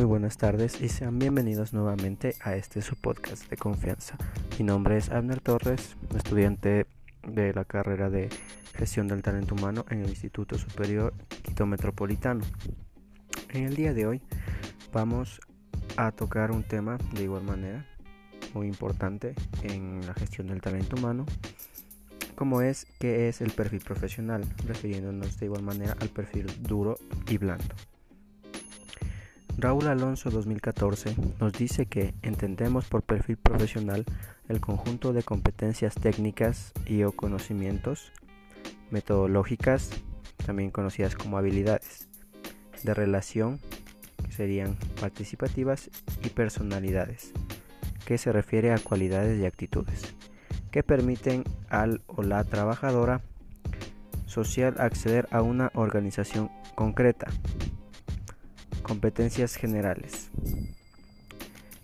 [0.00, 4.16] Muy buenas tardes y sean bienvenidos nuevamente a este su podcast de confianza.
[4.58, 6.86] Mi nombre es Abner Torres, estudiante
[7.28, 8.30] de la carrera de
[8.72, 12.40] Gestión del Talento Humano en el Instituto Superior Quito Metropolitano.
[13.50, 14.22] En el día de hoy
[14.90, 15.38] vamos
[15.98, 17.84] a tocar un tema de igual manera
[18.54, 21.26] muy importante en la gestión del talento humano,
[22.36, 26.96] como es qué es el perfil profesional, refiriéndonos de igual manera al perfil duro
[27.28, 27.74] y blando.
[29.60, 34.06] Raúl Alonso 2014 nos dice que entendemos por perfil profesional
[34.48, 38.10] el conjunto de competencias técnicas y o conocimientos
[38.90, 39.90] metodológicas,
[40.46, 42.08] también conocidas como habilidades,
[42.84, 43.60] de relación,
[44.24, 45.90] que serían participativas,
[46.24, 47.32] y personalidades,
[48.06, 50.14] que se refiere a cualidades y actitudes,
[50.70, 53.20] que permiten al o la trabajadora
[54.24, 57.26] social acceder a una organización concreta,
[58.82, 60.30] Competencias generales.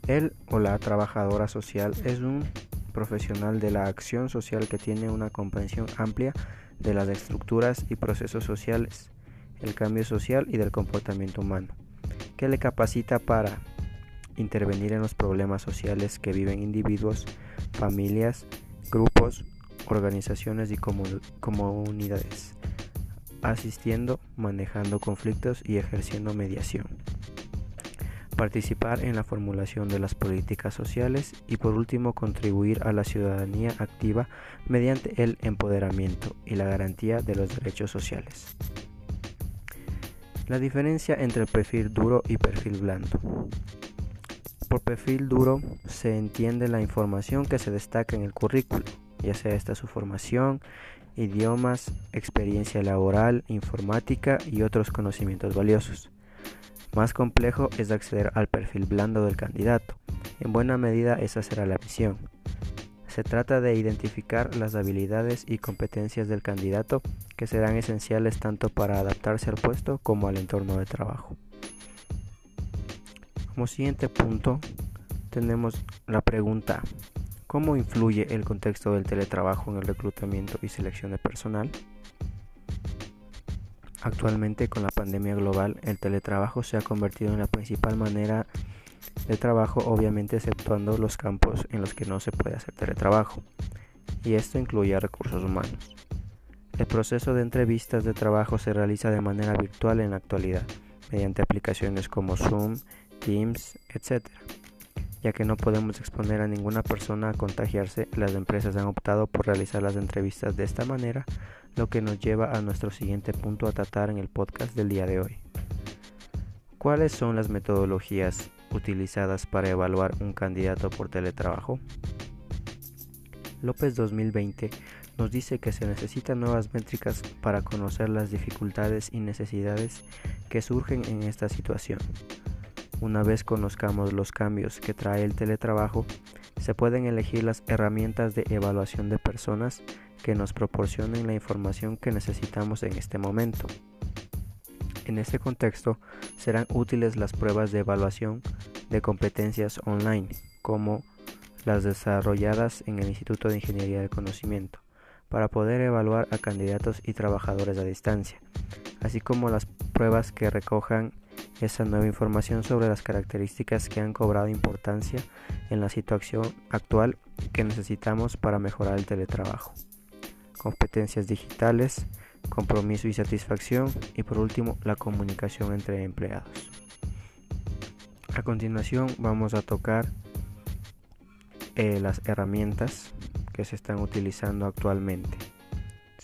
[0.06, 2.44] Él o la trabajadora social es un
[2.92, 6.32] profesional de la acción social que tiene una comprensión amplia
[6.78, 9.10] de las estructuras y procesos sociales,
[9.60, 11.68] el cambio social y del comportamiento humano,
[12.36, 13.58] que le capacita para
[14.36, 17.26] intervenir en los problemas sociales que viven individuos,
[17.72, 18.46] familias,
[18.90, 19.44] grupos,
[19.88, 22.56] organizaciones y comunidades
[23.50, 26.86] asistiendo, manejando conflictos y ejerciendo mediación.
[28.36, 33.74] Participar en la formulación de las políticas sociales y por último contribuir a la ciudadanía
[33.78, 34.28] activa
[34.68, 38.56] mediante el empoderamiento y la garantía de los derechos sociales.
[40.48, 43.48] La diferencia entre el perfil duro y perfil blando.
[44.68, 48.84] Por perfil duro se entiende la información que se destaca en el currículo,
[49.22, 50.60] ya sea esta su formación,
[51.16, 56.10] idiomas, experiencia laboral, informática y otros conocimientos valiosos.
[56.94, 59.96] Más complejo es acceder al perfil blando del candidato.
[60.40, 62.16] En buena medida esa será la misión.
[63.08, 67.00] Se trata de identificar las habilidades y competencias del candidato
[67.36, 71.36] que serán esenciales tanto para adaptarse al puesto como al entorno de trabajo.
[73.54, 74.60] Como siguiente punto
[75.30, 76.82] tenemos la pregunta
[77.46, 81.70] ¿Cómo influye el contexto del teletrabajo en el reclutamiento y selección de personal?
[84.02, 88.46] Actualmente con la pandemia global, el teletrabajo se ha convertido en la principal manera
[89.28, 93.44] de trabajo, obviamente exceptuando los campos en los que no se puede hacer teletrabajo,
[94.24, 95.94] y esto incluye recursos humanos.
[96.78, 100.64] El proceso de entrevistas de trabajo se realiza de manera virtual en la actualidad,
[101.12, 102.76] mediante aplicaciones como Zoom,
[103.20, 104.26] Teams, etc
[105.22, 109.46] ya que no podemos exponer a ninguna persona a contagiarse, las empresas han optado por
[109.46, 111.24] realizar las entrevistas de esta manera,
[111.76, 115.06] lo que nos lleva a nuestro siguiente punto a tratar en el podcast del día
[115.06, 115.38] de hoy.
[116.78, 121.80] ¿Cuáles son las metodologías utilizadas para evaluar un candidato por teletrabajo?
[123.62, 124.70] López 2020
[125.18, 130.04] nos dice que se necesitan nuevas métricas para conocer las dificultades y necesidades
[130.48, 131.98] que surgen en esta situación.
[133.00, 136.06] Una vez conozcamos los cambios que trae el teletrabajo,
[136.58, 139.82] se pueden elegir las herramientas de evaluación de personas
[140.22, 143.66] que nos proporcionen la información que necesitamos en este momento.
[145.04, 145.98] En este contexto,
[146.38, 148.42] serán útiles las pruebas de evaluación
[148.88, 150.28] de competencias online,
[150.62, 151.04] como
[151.66, 154.80] las desarrolladas en el Instituto de Ingeniería del Conocimiento,
[155.28, 158.40] para poder evaluar a candidatos y trabajadores a distancia,
[159.00, 161.12] así como las pruebas que recojan
[161.60, 165.20] esa nueva información sobre las características que han cobrado importancia
[165.70, 167.16] en la situación actual
[167.52, 169.74] que necesitamos para mejorar el teletrabajo.
[170.58, 172.06] Competencias digitales,
[172.48, 176.70] compromiso y satisfacción y por último la comunicación entre empleados.
[178.34, 180.06] A continuación vamos a tocar
[181.74, 183.12] eh, las herramientas
[183.52, 185.36] que se están utilizando actualmente.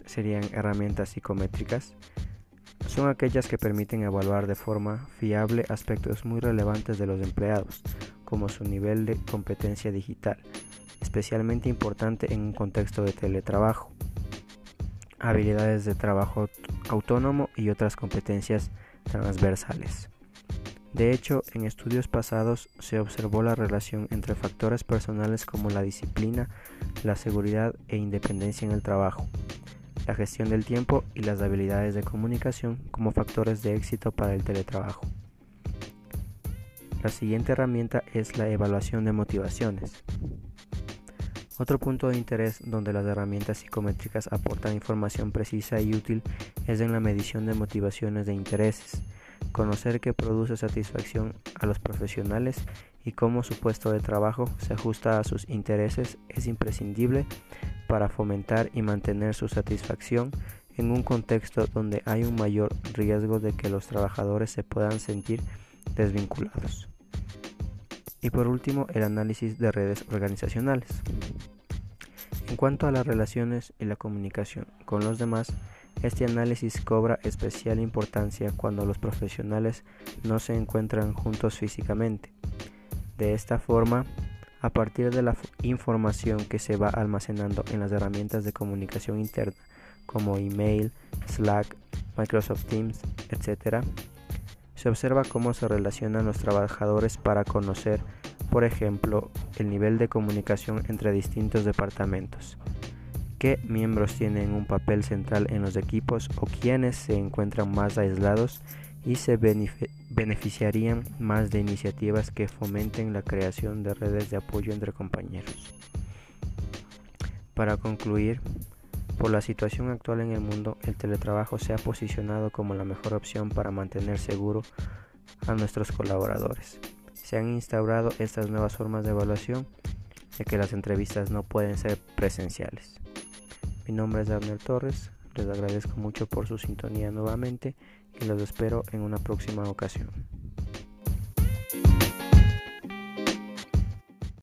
[0.05, 1.95] Serían herramientas psicométricas
[2.93, 7.81] son aquellas que permiten evaluar de forma fiable aspectos muy relevantes de los empleados,
[8.27, 10.37] como su nivel de competencia digital,
[11.01, 13.91] especialmente importante en un contexto de teletrabajo,
[15.19, 16.51] habilidades de trabajo
[16.91, 18.71] autónomo y otras competencias
[19.05, 20.11] transversales.
[20.93, 26.51] De hecho, en estudios pasados se observó la relación entre factores personales como la disciplina,
[27.05, 29.27] la seguridad e independencia en el trabajo,
[30.07, 34.45] la gestión del tiempo y las habilidades de comunicación como factores de éxito para el
[34.45, 35.07] teletrabajo.
[37.03, 40.05] La siguiente herramienta es la evaluación de motivaciones.
[41.59, 46.23] Otro punto de interés donde las herramientas psicométricas aportan información precisa y útil
[46.67, 49.03] es en la medición de motivaciones de intereses,
[49.51, 52.57] Conocer qué produce satisfacción a los profesionales
[53.05, 57.27] y cómo su puesto de trabajo se ajusta a sus intereses es imprescindible
[57.93, 60.31] para fomentar y mantener su satisfacción
[60.79, 65.43] en un contexto donde hay un mayor riesgo de que los trabajadores se puedan sentir
[65.95, 66.89] desvinculados.
[68.23, 70.89] Y por último, el análisis de redes organizacionales.
[72.49, 75.53] En cuanto a las relaciones y la comunicación con los demás,
[76.03, 79.85] este análisis cobra especial importancia cuando los profesionales
[80.25, 82.33] no se encuentran juntos físicamente.
[83.19, 84.07] De esta forma,
[84.63, 89.55] a partir de la información que se va almacenando en las herramientas de comunicación interna
[90.07, 90.93] como email,
[91.27, 91.77] Slack,
[92.17, 93.01] Microsoft Teams,
[93.31, 93.85] etc.,
[94.75, 98.01] se observa cómo se relacionan los trabajadores para conocer,
[98.51, 102.59] por ejemplo, el nivel de comunicación entre distintos departamentos,
[103.39, 108.63] qué miembros tienen un papel central en los equipos o quiénes se encuentran más aislados
[109.05, 114.93] y se beneficiarían más de iniciativas que fomenten la creación de redes de apoyo entre
[114.93, 115.73] compañeros.
[117.55, 118.41] Para concluir,
[119.19, 123.15] por la situación actual en el mundo, el teletrabajo se ha posicionado como la mejor
[123.15, 124.63] opción para mantener seguro
[125.47, 126.79] a nuestros colaboradores.
[127.13, 129.67] Se han instaurado estas nuevas formas de evaluación,
[130.39, 132.95] ya que las entrevistas no pueden ser presenciales.
[133.87, 137.75] Mi nombre es Daniel Torres, les agradezco mucho por su sintonía nuevamente
[138.21, 140.11] y los espero en una próxima ocasión.